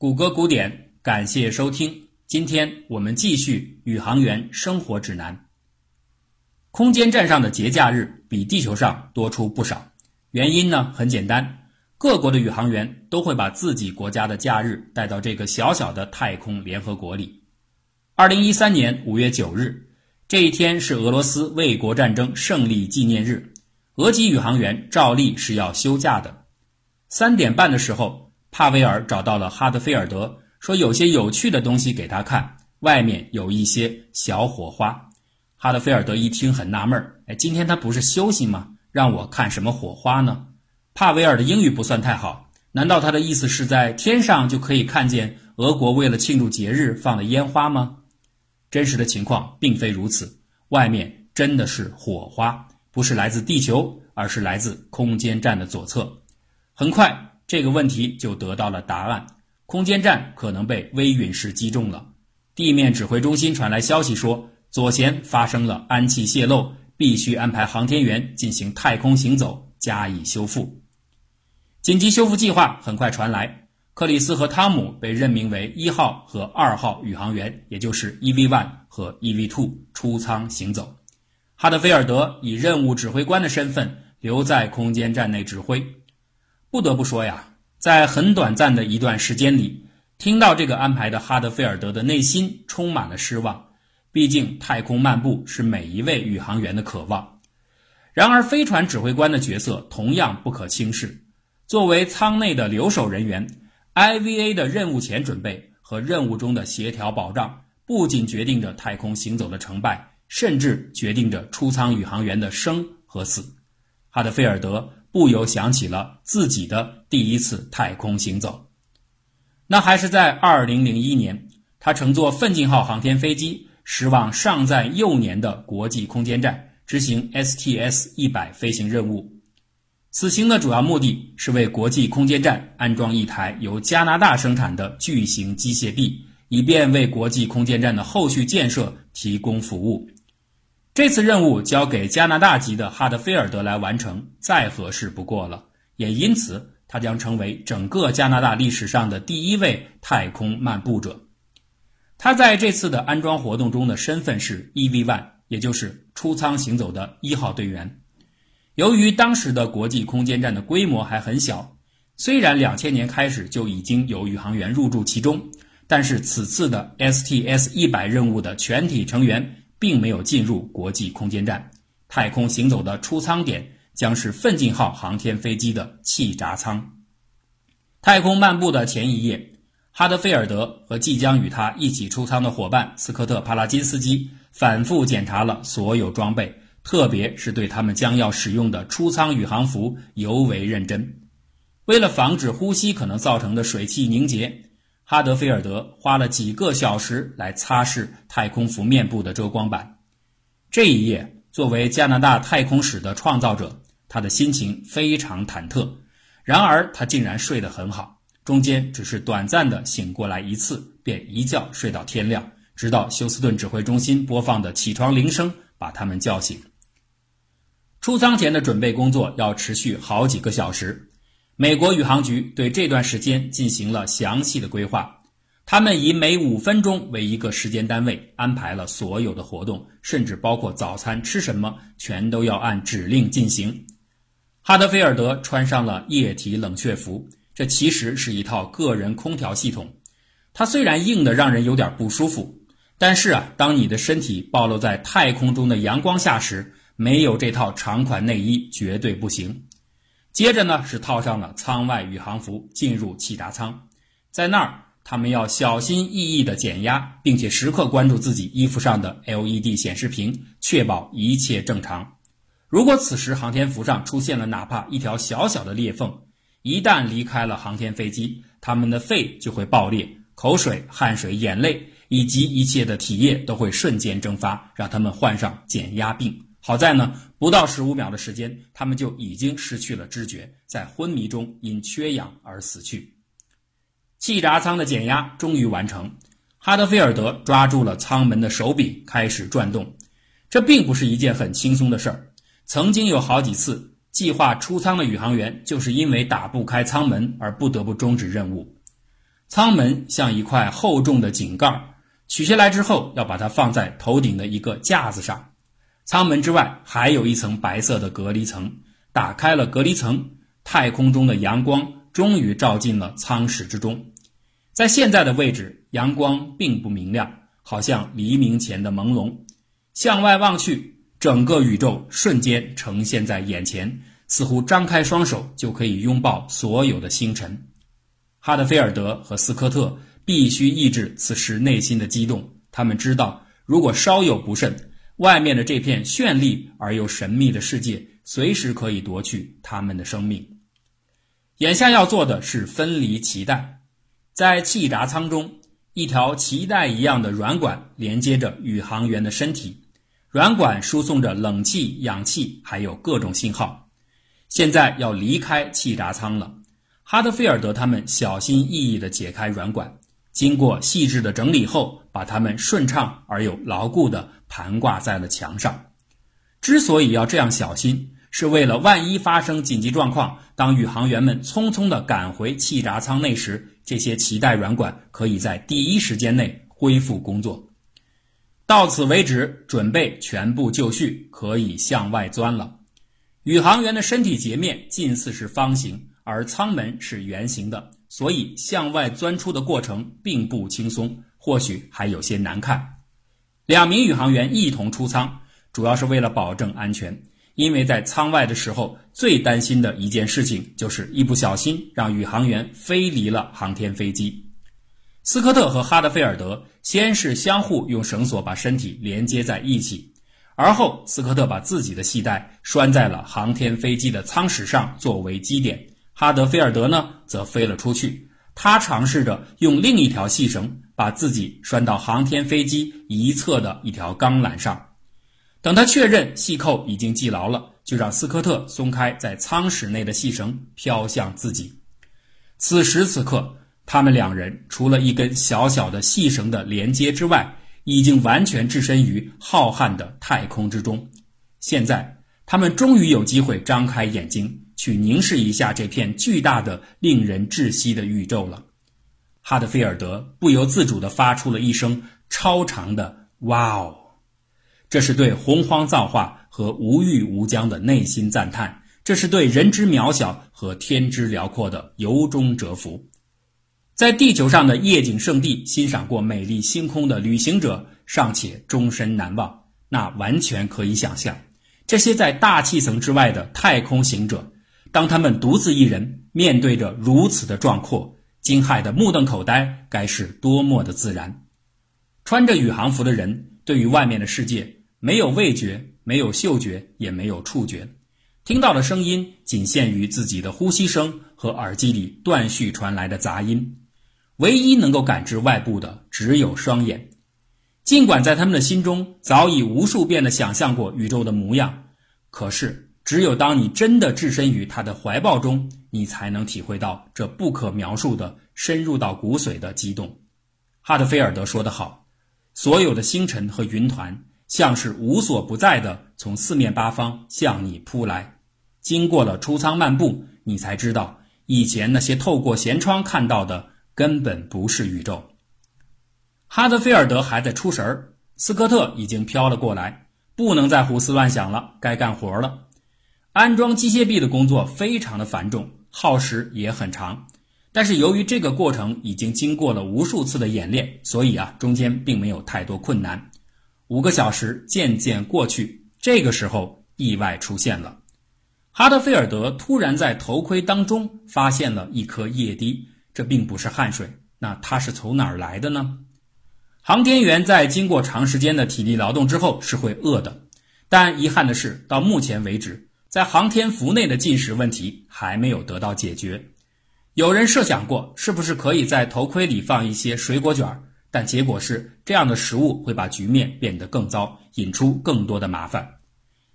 [0.00, 1.92] 谷歌古典，感谢收听。
[2.28, 5.46] 今天我们继续宇航员生活指南。
[6.70, 9.90] 空间站上的节假日比地球上多出不少，
[10.30, 11.66] 原因呢很简单，
[11.98, 17.42] 各国的宇航员都会把自己国家的假日带到这个小小的太空联合国里。
[18.14, 19.88] 二零一三年五月九日，
[20.28, 23.52] 这一天是俄罗斯卫国战争胜利纪念日，
[23.96, 26.44] 俄籍宇航员照例是要休假的。
[27.08, 35.08] 三点半的时候，帕维尔找到了哈德菲尔德，说有些有趣的东西给他看，外面有一些小火花。
[35.56, 38.68] 哈德菲尔德一听很纳闷儿，哎，今天他不是休息吗？
[38.90, 40.46] 让我看什么火花呢？
[40.94, 47.96] 帕维尔的英语不算太好，难道他的意思是在天上就可以看见俄国为了庆祝节日放的烟花吗？
[48.70, 56.10] 真实的情况并非如此，外面真的是火花，不是来自地球，而是来自空间站的左侧。
[56.74, 59.26] 很快，这个问题就得到了答案，
[59.66, 62.06] 空间站可能被微陨石击中了。
[62.54, 64.48] 地面指挥中心传来消息说。
[64.70, 70.82] 左舷发生了氨气泄漏，必须安排航天员进行太空行走加以修复。
[71.80, 80.94] 紧急修复计划很快传来，克里斯和汤姆被任命为一号和二号宇航员，也就是 EV1 和 EV2 出舱行走。
[81.54, 85.82] 哈德菲尔德以任务指挥官的身份留在空间站内指挥。
[86.70, 89.86] 不得不说呀，在很短暂的一段时间里，
[90.18, 93.68] 听到这个安排的哈德菲尔德的内心充满了失望。
[94.12, 97.40] 毕竟，太空漫步是每一位宇航员的渴望。
[98.12, 101.24] 然而，飞船指挥官的角色同样不可轻视。
[101.66, 103.46] 作为舱内的留守人员
[103.94, 113.42] ，IVA 的任务前准备和任务中的协调保障，不仅决定着太空行走的成败，甚至决定着出舱宇航员的生和死。
[114.10, 118.68] 哈德菲尔德不由想起了自己的第一次太空行走，
[119.66, 121.48] 那还是在2001年，
[121.80, 123.66] 他乘坐奋进号航天飞机。
[123.82, 129.28] 驶往尚在幼年的国际空间站，执行 STS 一百飞行任务。
[130.12, 140.08] 此行的主要目的是为国际空间站安装一台由加拿大生产的巨型机械臂，以便为国际空间站的后续建设提供服务。
[140.98, 145.66] 这次任务交给加拿大籍的哈德菲尔德来完成，再合适不过了。
[145.94, 151.20] 也因此，他将成为整个加拿大历史上的第一位太空漫步者。
[152.18, 158.00] 他在这次的安装活动中的身份是 EV1，也就是出舱行走的一号队员。
[158.74, 161.76] 由于当时的国际空间站的规模还很小，
[162.16, 165.48] 虽然两千年开始就已经有宇航员入驻其中，
[165.86, 171.70] 但是此次的 STS 一百任务的全体成员并没有进入国际空间站。
[172.08, 176.92] 太空行走的出舱点将是奋进号航天飞机的气闸舱。
[178.00, 179.54] 太空漫步的前一夜。
[179.90, 191.22] 哈德菲尔德和即将与他一起出舱的伙伴斯科特·帕拉金斯基反复检查了所有装备，特别是对他们将要使用的出舱宇航服尤为认真。
[191.86, 194.67] 为了防止呼吸可能造成的水汽凝结，
[195.10, 200.00] 哈德菲尔德花了几个小时来擦拭太空服面部的遮光板。
[200.70, 205.90] 这一夜，作为加拿大太空史的创造者，他的心情非常忐忑。
[206.44, 208.20] 然而，他竟然睡得很好。
[208.44, 212.46] 中间只是短暂的醒过来一次，便一觉睡到天亮，
[212.76, 216.60] 直到休斯顿指挥中心播放的起床铃声把他们叫醒。
[218.02, 221.07] 出舱前的准备工作要持续好几个小时，
[221.60, 225.18] 美国宇航局对这段时间进行了详细的规划，
[225.66, 233.86] 他们以每五分钟为一个时间单位，安排了所有的活动，甚至包括早餐吃什么，全都要按指令进行。
[234.62, 237.28] 哈德菲尔德穿上了液体冷却服。
[237.56, 239.96] 这其实是一套个人空调系统，
[240.54, 242.56] 它虽然硬的让人有点不舒服，
[242.98, 249.64] 但是啊，当你的身体暴露在太空中的阳光下时，没有这套长款内衣绝对不行。
[250.38, 253.88] 接着呢，是套上了舱外宇航服，进入气闸舱，
[254.30, 262.12] 在那儿他们要小心翼翼地减压，并且时刻关注自己衣服上的 LED 显示屏，确保一切正常。
[262.68, 266.16] 如果此时航天服上出现了哪怕一条小小的裂缝，
[266.62, 276.32] 一旦离开了航天飞机，他们的肺就会爆裂，口水、汗水、眼泪以及一切的体液都会瞬间蒸发，让他们患上减压病。
[276.68, 283.14] 好在呢，不到十五秒的时间，他们就已经失去了知觉，在昏迷中因缺氧而死去。
[284.18, 286.16] 气闸舱的减压终于完成，
[286.58, 289.96] 哈德菲尔德抓住了舱门的手柄，开始转动。
[290.50, 292.26] 这并不是一件很轻松的事儿，
[292.66, 293.94] 曾经有好几次。
[294.10, 298.76] 计划出舱的宇航员就是因为打不开舱门而不得不终止任务。
[299.48, 301.94] 舱门像一块厚重的井盖，
[302.26, 305.47] 取下来之后要把它放在头顶的一个架子上。
[306.08, 308.78] 舱门之外还有一层白色的隔离层，
[309.12, 310.30] 打开了隔离层，
[310.64, 314.06] 太空中的阳光终于照进了舱室之中。
[314.72, 317.30] 在现在的位置，阳光并不明亮，
[317.62, 319.40] 好像黎明前的朦胧。
[319.92, 327.68] 向外望去，整个宇宙瞬间呈现在眼前，似乎张开双手就可以拥抱所有的星辰。
[328.38, 332.48] 哈德菲尔德和斯科特必须抑制此时内心的激动。
[332.72, 334.87] 他们知道，如果稍有不慎，
[335.18, 340.44] 外面的这片绚丽而又神秘的世界随时可以夺去他们的生命。
[341.58, 343.80] 眼下要做的是分离脐带，
[344.32, 345.50] 在气闸舱中，
[345.94, 349.76] 一条脐带一样的软管连接着宇航员的身体，
[350.28, 353.90] 软管输送着冷气、氧气，还有各种信号。
[354.48, 356.54] 现在要离开气闸舱了。
[357.02, 359.98] 哈德菲尔德他们小心翼翼地解开软管，
[360.32, 365.92] 经过细致的整理后，把它们顺畅而又牢固地盘挂在了墙上。
[366.60, 377.68] 之所以要这样小心，是为了万一发生紧急状况，当宇航员们匆匆地赶回气闸舱内时，这些脐带软管可以在第一时间内恢复工作。
[378.66, 382.80] 到此为止，准备全部就绪，可以向外钻了。
[383.44, 386.08] 宇航员的身体截面近似是方形。
[386.24, 392.96] 而舱门是圆形的，所以向外钻出的过程并不轻松，或许还有些难看。
[393.64, 395.40] 两名宇航员一同出舱，
[395.72, 397.22] 主要是为了保证安全。
[397.54, 404.44] 因为在舱外的时候，最担心的一件事情就是一不小心让宇航员飞离了航天飞机。
[405.24, 410.14] 斯科特和哈德菲尔德先是相互用绳索把身体连接在一起，
[410.54, 415.84] 而后斯科特把自己的系带拴在了航天飞机的舱室上作为基点。
[416.12, 418.30] 哈德菲尔德呢，则飞了出去。
[418.54, 424.84] 他尝试着用另一条细绳把自己拴到航天飞机一侧的一条钢缆上。
[425.62, 431.72] 等他确认细扣已经系牢了，就让斯科特松开在舱室内的细绳，飘向自己。
[432.58, 433.56] 此时此刻，
[433.86, 441.08] 他们两人除了一根小小的细绳的连接之外，已经完全置身于浩瀚的太空之中。
[441.60, 444.64] 现在，他们终于有机会张开眼睛。
[444.76, 448.62] 去凝视一下这片巨大的、令人窒息的宇宙了。
[449.48, 453.96] 哈德菲尔德不由自主地发出了一声超长的“哇哦”，
[454.90, 463.06] 这是对洪荒造化和无欲无疆的内心赞叹，这是对人之渺小和天之辽阔的由衷折服。
[463.94, 471.34] 在地球上的夜景圣地欣赏过美丽星空的旅行者尚且终身难忘，那完全可以想象，
[471.86, 474.52] 这些在大气层之外的太空行者。
[474.92, 478.17] 当他们独自一人面对着如此的壮阔，
[478.48, 481.44] 惊骇的目瞪口呆，该是多么的自然！
[482.24, 487.86] 穿着宇航服的人对于外面的世界没有味觉，没有嗅觉，也没有触觉，
[488.46, 493.80] 听到的声音仅限于自己的呼吸声和耳机里断续传来的杂音，
[494.38, 497.10] 唯一能够感知外部的只有双眼。
[497.84, 501.84] 尽管在他们的心中早已无数遍的想象过宇宙的模样，
[502.30, 502.86] 可是。
[503.04, 510.20] 只有当你真的置身于他的怀抱中，你才能体会到这不可描述的、深入到骨髓的激动。
[510.80, 512.06] 哈德菲尔德说得好
[512.54, 518.38] ：“所有的星辰和云团像是无所不在的从四面八方向你扑来。
[518.80, 525.22] 经过了出舱漫步，你才知道以前那些透过舷窗看到的根本不是宇宙。”
[526.50, 532.68] 哈德菲尔德还在出神儿，斯科特已经飘了过来，不能再胡思乱想了，该干活了。
[533.32, 537.26] 安装机械臂的工作非常的繁重，耗时也很长。
[537.72, 543.30] 但是由于这个过程已经经过了无数次的演练，所以啊，中间并没有太多困难。
[543.88, 547.98] 五个小时渐渐过去，这个时候意外出现了。
[548.70, 555.98] 哈德菲尔德突然在头盔当中发现了一颗液滴，这并不是汗水，那它是从哪儿来的呢？
[556.80, 560.42] 航天员在经过长时间的体力劳动之后是会饿的，
[560.88, 562.87] 但遗憾的是，到目前为止。
[563.18, 566.40] 在航天服内的进食问题还没有得到解决。
[567.14, 575.96] 有人设想过，是不是可以在头盔里放一些水果卷儿但结果是，这样的食物会把局面变得更糟，引出更多的麻烦。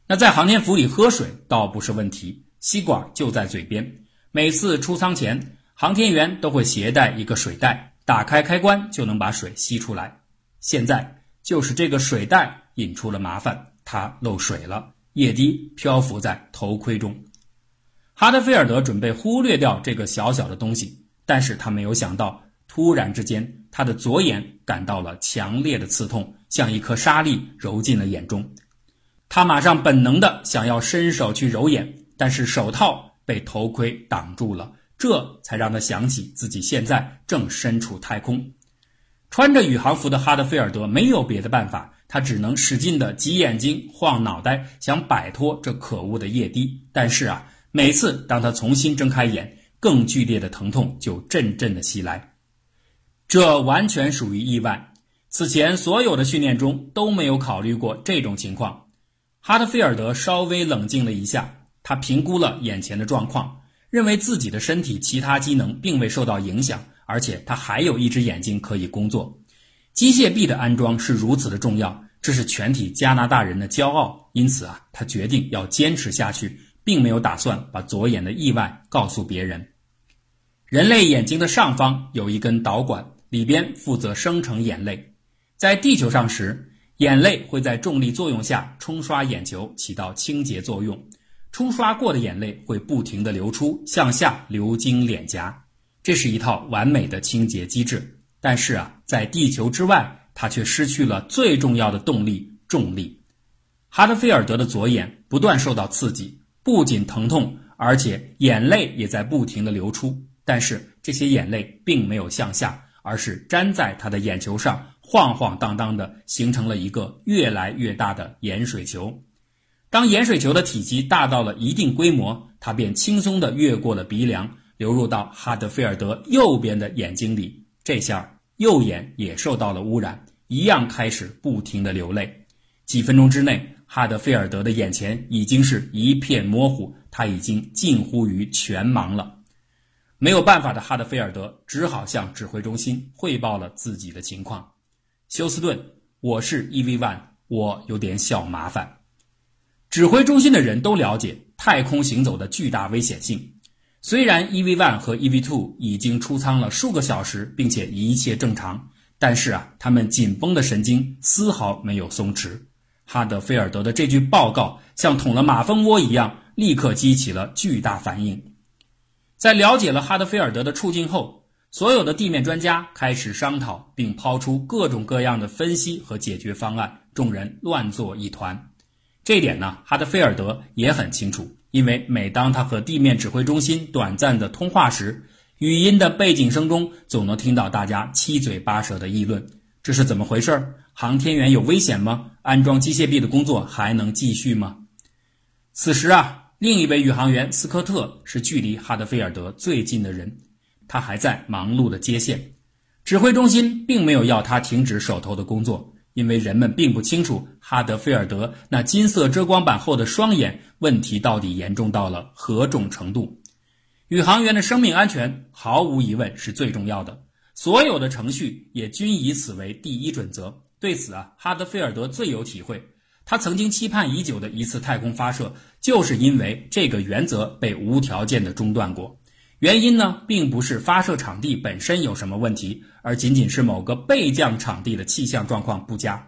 [0.07, 3.85] 那在航天服里喝水倒不是问题，吸管就在嘴边。
[4.31, 10.17] 每次出舱前，航天员都会携带一个水袋，打开开关就能把水吸出来。
[10.61, 14.92] 现在就是这个水袋引出了麻烦，它漏水了。
[15.13, 17.15] 液滴漂浮在头盔中，
[18.13, 28.43] 哈德菲尔德准备忽略掉这个小小的东西，但是他没有想到，突然之间，他的左眼感到了强烈的刺痛，像一颗沙粒揉进了眼中。
[29.29, 38.51] 他马上本能的想要伸手去揉眼，但是手套被头盔挡住了，这才让他想起自己现在正身处太空。
[39.29, 46.79] 穿着宇航服的哈德菲尔德没有别的办法，他只能使劲的挤眼睛、晃脑袋，想摆脱这可恶的液滴。
[46.91, 52.35] 但是啊，每次当他重新睁开眼，更剧烈的疼痛就阵阵的袭来。
[53.27, 54.93] 这完全属于意外，
[55.29, 58.89] 此前所有的训练中都没有考虑过这种情况。
[59.39, 61.51] 哈特菲尔德稍微冷静了一下，
[61.81, 66.79] 他评估了眼前的状况，认为自己的身体其他机能并未受到影响。
[67.05, 69.35] 而且他还有一只眼睛可以工作，
[69.93, 74.29] 机械臂的安装是如此的重要，这是全体加拿大人的骄傲。
[74.33, 79.69] 因此啊，他决定要坚持下去，并没有打算把左眼的意外告诉别人。
[80.65, 85.13] 人类眼睛的上方有一根导管，里边负责生成眼泪。
[85.57, 90.99] 在地球上时，眼泪会在重力作用下冲刷眼球，起到清洁作用。
[91.51, 95.63] 冲刷过的眼泪会不停地流出，向下流经脸颊。
[96.01, 98.12] 这是一套完美的清洁机制，
[98.43, 103.23] 但是啊，在地球之外，它却失去了最重要的动力——重力。
[103.87, 110.21] 哈德菲尔德的左眼不断受到刺激，不仅疼痛，而且眼泪也在不停的流出。
[110.43, 119.23] 但是这些眼泪并没有向下，而是粘在他的眼球上，晃晃荡荡的，形成了一个越来越大的盐水球。
[119.89, 124.57] 当盐水球的体积大到了一定规模，它便轻松地越过了鼻梁。
[124.75, 132.45] 流入到哈德菲尔德右边的眼睛里，这下右眼也受到了污染，一样开始不停的流泪。
[132.85, 139.39] 几分钟之内，哈德菲尔德的眼前已经是一片模糊，他已经近乎于全盲了。
[140.17, 144.69] 没有办法的哈德菲尔德只好向指挥中心汇报了自己的情况。
[145.27, 145.77] 休斯顿，
[146.21, 148.99] 我是 EV One，我有点小麻烦。
[149.89, 153.53] 指挥中心的人都了解太空行走的巨大危险性。
[154.05, 162.59] 虽然 EV One 和 EV Two 已经出舱了数个小时，并且一切正常，但是啊，他们紧绷的神经丝毫没有松弛。
[163.05, 168.43] 哈德菲尔德的这句报告像捅了马蜂窝一样，立刻激起了巨大反应。
[169.37, 178.69] 在了解了哈德菲尔德的处境后，所有的地面专家开始商讨，并抛出各种各样的分析和解决方案，众人乱作一团。
[179.23, 181.49] 这点呢，哈德菲尔德也很清楚。
[181.73, 185.23] 因为每当他和地面指挥中心短暂的通话时，
[185.57, 189.43] 语音的背景声中总能听到大家七嘴八舌的议论
[189.81, 190.75] ：“这是怎么回事？
[190.93, 192.29] 航天员有危险吗？
[192.43, 194.77] 安装机械臂的工作还能继续吗？”
[195.73, 200.31] 此时啊，另一位宇航员斯科特是距离哈德菲尔德最近的人，
[200.87, 202.53] 他还在忙碌的接线，
[203.03, 205.92] 指挥中心并没有要他停止手头的工作。
[206.13, 213.41] 因为人们并不清楚哈德菲尔德那金色遮光板后的双眼问题到底严重到了何种程度。
[214.09, 217.23] 宇航员的生命安全毫无疑问是最重要的，
[217.55, 220.61] 所有的程序也均以此为第一准则。
[220.79, 222.83] 对此啊，哈德菲尔德最有体会。
[223.25, 229.17] 他曾经期盼已久的一次太空发射，就是因为这个原则被无条件的中断过。
[229.63, 236.21] 原因呢，并不是发射场地本身有什么问题，而仅仅是某个备降场地的气象状况不佳。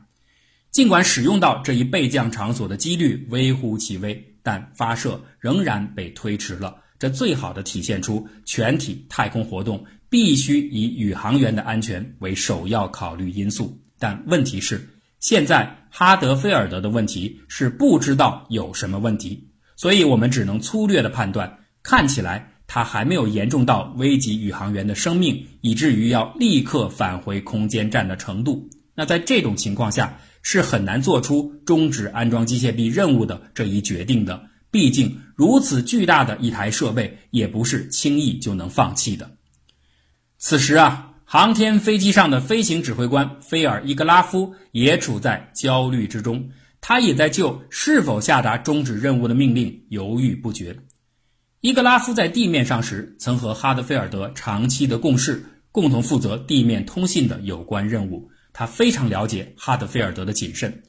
[0.71, 6.77] 尽管使用到这一备降场所的几率微乎其微，但发射仍然被推迟了。
[6.97, 13.77] 这最好的体现出全体太空活动必须以宇航员的安全为首要考虑因素。
[13.99, 14.79] 但问题是，
[15.19, 22.53] 现在哈德菲尔德的问题是不知道有什么问题，所以我们只能粗略的判断，看起来。
[22.67, 28.69] 它还没有严重到危及宇航员的生命，以至于要立刻返回空间站的程度。
[28.95, 34.41] 那在这种情况下，是很难做出终止安装机械臂任务的这一决定的。
[34.71, 39.29] 毕竟，如此巨大的一台设备，也不是轻易就能放弃的。
[40.37, 46.49] 此时啊，航天飞机上的飞行指挥官菲尔伊格拉夫也处在焦虑之中，
[46.81, 50.77] 他也在就是否下达终止任务的命令犹豫不决。
[51.65, 58.29] 伊格拉夫在地面上时，曾和哈德菲尔德长期的共事，共同负责地面通信的有关任务。
[58.53, 60.83] 他非常了解哈德菲尔德的谨慎，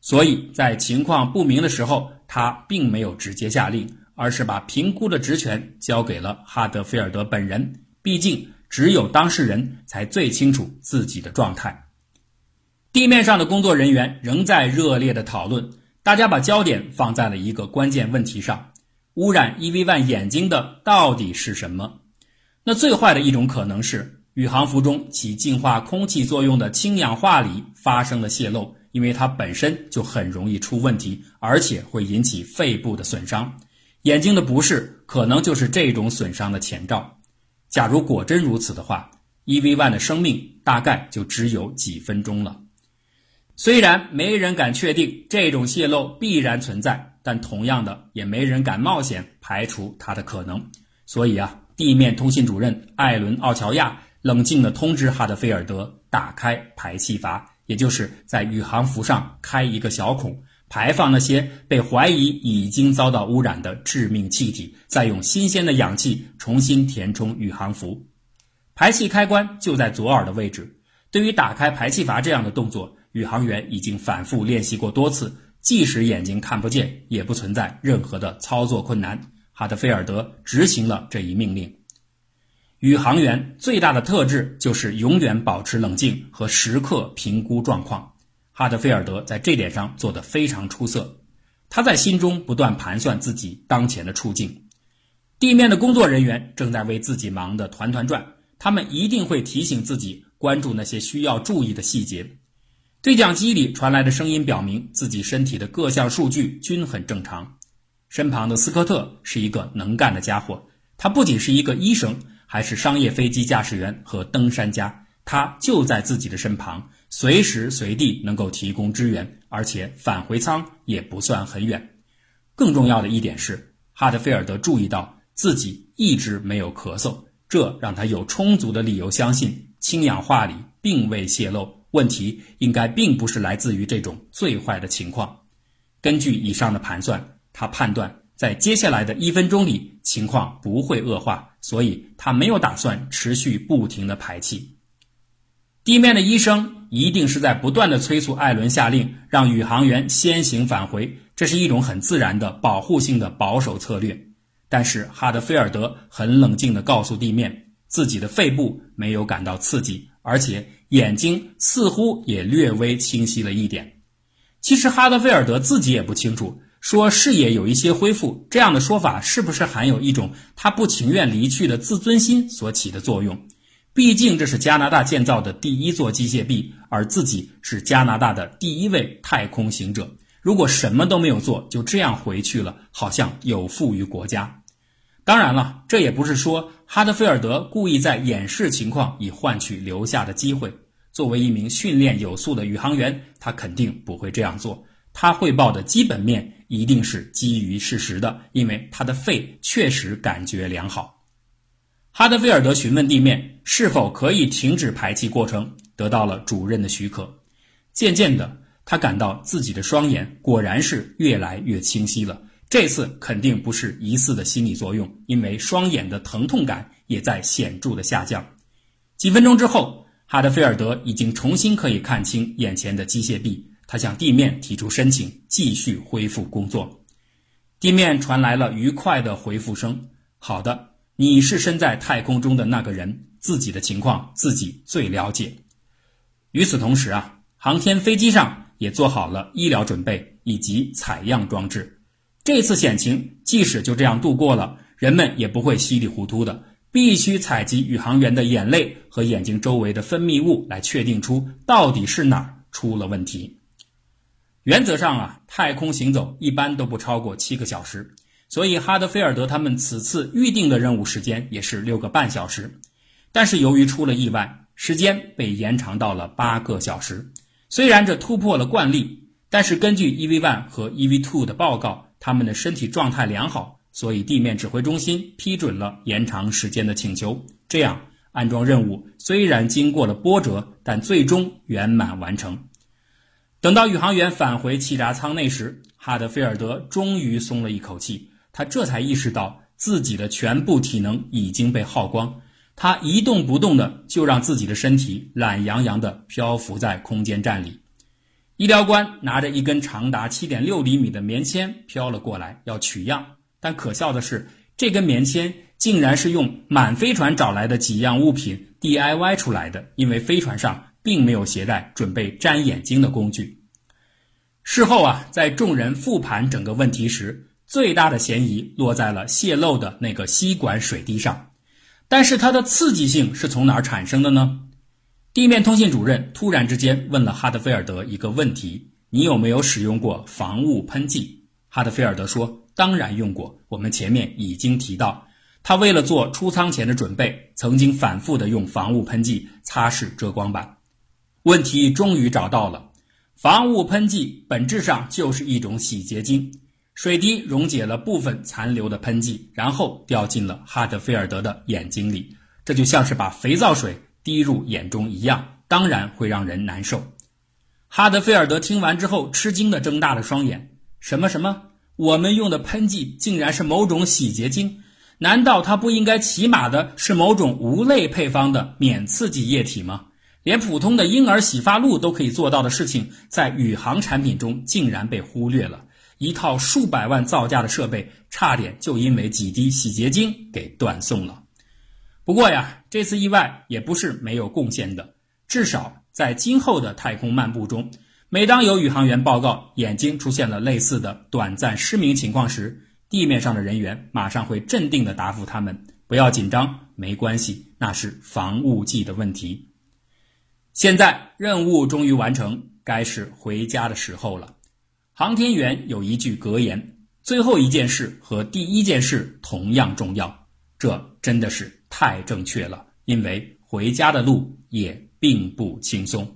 [0.00, 7.72] 所以在情况不明的时候，他并没有直接下令，而是把评估的职权交给了哈德菲尔德本人。
[8.02, 11.84] 毕竟，只有当事人才最清楚自己的状态。
[12.92, 15.70] 地面上的工作人员仍在热烈的讨论，
[16.02, 18.72] 大家把焦点放在了一个关键问题上。
[19.16, 22.00] 污染 EV1 眼睛的到底是什么？
[22.64, 33.58] 那最坏的一种可能是宇航服中起净化空气作用的氢氧化锂发生了泄漏，因为它本身就很容易出问题，而且会引起肺部的损伤。
[34.02, 37.18] 眼睛的不适可能就是这种损伤的前兆。
[37.70, 39.10] 假如果真如此的话
[39.46, 42.60] ，EV1 的生命大概就只有几分钟了。
[43.56, 50.64] 虽然没人敢确定这种泄漏必然存在，但同样的也没人敢冒险排除它的可能。
[51.06, 68.06] 所以啊，地面通信主任艾伦·奥乔亚冷静地通知哈德菲尔德打开排气阀，也就是在宇航服上开一个小孔，排放那些被怀疑已经遭到污染的致命气体，再用新鲜的氧气重新填充宇航服。
[68.76, 70.80] 排气开关就在左耳的位置。
[71.10, 75.34] 对于打开排气阀这样的动作，宇航员已经反复练习过多次，
[75.66, 79.20] 即使眼睛看不见，也不存在任何的操作困难。
[79.50, 81.76] 哈德菲尔德执行了这一命令。
[82.78, 88.12] 宇航员最大的特质就是永远保持冷静和时刻评估状况。
[88.52, 91.20] 哈德菲尔德在这点上做得非常出色。
[91.68, 94.68] 他在心中不断盘算自己当前的处境。
[95.40, 98.24] 地面的工作人员正在为自己忙得团团转，
[98.60, 102.38] 他们一定会提醒自己关注那些需要注意的细节。
[103.06, 107.56] 对讲机里传来的声音表明，自己身体的各项数据均很正常。
[108.08, 115.06] 身旁的斯科特是一个能干的家伙，他不仅是一个医生，还是商业飞机驾驶员和登山家。
[115.24, 121.88] 他就在自己的身旁，随时随地能够提供支援，而且返回舱也不算很远。
[122.56, 127.16] 更重要的一点是，哈德菲尔德注意到自己一直没有咳嗽，
[127.48, 131.85] 这让他有充足的理由相信氢氧化锂并未泄漏。
[131.96, 135.40] 问题应该并不是来自于这种最坏的情况。
[136.02, 144.76] 根据以上的盘算，他判断在接下来的一分钟里情况不会恶化，所以他没有打算持续不停的排气。
[145.82, 154.20] 地面的医生一定是在不断的催促艾伦下令让宇航员先行返回，这是一种很自然的保护性的保守策略。
[154.68, 160.66] 但是哈德菲尔德很冷静地告诉地面，自己的肺部没有感到刺激，而且。
[160.90, 164.02] 眼睛似乎也略微清晰了一点。
[164.60, 173.48] 其实哈德菲尔德自己也不清楚，说视野有一些恢复这样的说法是不是含有一种他不情愿离去的自尊心所起的作用？
[173.92, 180.08] 毕竟这是加拿大建造的第一座机械臂，而自己是加拿大的第一位太空行者。
[180.40, 184.62] 如果什么都没有做，就这样回去了，好像有负于国家。
[185.26, 190.72] 当然了，这也不是说哈德菲尔德故意在掩饰情况以换取留下的机会。
[191.10, 194.84] 作为一名训练有素的宇航员，他肯定不会这样做。
[195.12, 201.24] 他汇报的基本面一定是基于事实的，因为他的肺确实感觉良好。
[202.12, 207.28] 哈德菲尔德询问地面是否可以停止排气过程，得到了主任的许可。
[207.92, 212.40] 渐渐的，他感到自己的双眼果然是越来越清晰了。
[212.68, 218.44] 这次肯定不是疑似的心理作用，因为双眼的疼痛感也在显著的下降。
[219.16, 223.70] 几分钟之后，哈德菲尔德已经重新可以看清眼前的机械臂。
[223.88, 227.04] 他向地面提出申请，继续恢复工作。
[227.78, 235.56] 地面传来了愉快的回复声：“好的，你是身在太空中的那个人，自己的情况自己最了解。”
[236.50, 241.95] 与此同时啊，航天飞机上也做好了医疗准备以及采样装置。
[242.46, 253.58] 这次险情即使就这样度过了，人们也不会稀里糊涂的，必须采集宇航员的眼泪和眼睛周围的分泌物来确定出到底是哪儿出了问题。
[254.62, 258.14] 原则上啊，太空行走一般都不超过七个小时，
[258.48, 262.78] 所以哈德菲尔德他们此次预定的任务时间也是六个半小时。
[263.32, 267.32] 但是由于出了意外，时间被延长到了八个小时。
[267.68, 272.05] 虽然这突破了惯例，但是根据 EV1 和 EV2 的报告。
[272.18, 277.46] 他们的身体状态良好，所以地面指挥中心批准了延长时间的请求。
[277.68, 278.00] 这样，
[278.32, 282.64] 安装任务虽然经过了波折，但最终圆满完成。
[283.60, 288.30] 等到宇航员返回气闸舱内时，哈德菲尔德终于松了一口气。
[288.52, 292.40] 他这才意识到自己的全部体能已经被耗光。
[292.76, 297.80] 他一动不动的，就让自己的身体懒洋洋的漂浮在空间站里。
[298.56, 303.26] 医疗官拿着一根长达七点六厘米的棉签飘了过来，要取样。
[303.60, 313.62] 但可笑的是，这根棉签竟然是用满飞船找来的几样物品 DIY 出来的，因为飞船上并没有携带准备粘眼睛的工具。
[314.62, 321.50] 事后啊，在众人复盘整个问题时，最大的嫌疑落在了泄漏的那个吸管水滴上。
[322.08, 324.60] 但是它的刺激性是从哪儿产生的呢？
[325.36, 333.54] 地面通信主任突然之间问了哈德菲尔德一个问题：“你有没有使用过防雾喷剂？”哈德菲尔德说：“当然用过。
[333.68, 335.28] 我们前面已经提到，
[335.62, 340.78] 他为了做出舱前的准备，曾经反复的用防雾喷剂擦拭遮光板。
[341.42, 342.90] 问题终于找到了，
[343.34, 346.50] 防雾喷剂本质上就是一种洗洁精。
[346.94, 353.94] 水滴溶解了部分残留的喷剂，然后掉进了哈德菲尔德的眼睛里，这就像是把肥皂水
[354.26, 357.00] 滴入眼中一样，当然会让人难受。”
[357.86, 360.76] 哈德菲尔德听完之后，吃惊的睁大了双眼。
[360.98, 361.62] 什么什么？
[361.94, 364.82] 我们用的喷剂竟然是某种洗洁精？
[365.18, 370.06] 难道它不应该起码的是某种无类配方的免刺激液体吗？
[370.42, 375.84] 连普通的婴儿洗发露都可以做到的事情，在宇航产品中竟然被忽略了。
[376.18, 381.44] 一套数百万造价的设备，差点就因为几滴洗洁精给断送了。
[382.26, 385.14] 不过呀，这次意外也不是没有贡献的，
[385.46, 387.92] 至少在今后的太空漫步中。
[388.28, 399.70] 每当有宇航员报告眼睛出现了类似的短暂失明情况时，地面上的人员马上会镇定地答复他们：“不要紧张，没关系，那是防雾剂的问题。”
[400.74, 404.56] 现在任务终于完成，该是回家的时候了。
[405.12, 416.35] 航天员有一句格言：“最后一件事和第一件事同样重要。”这真的是太正确了，因为回家的路也并不轻松。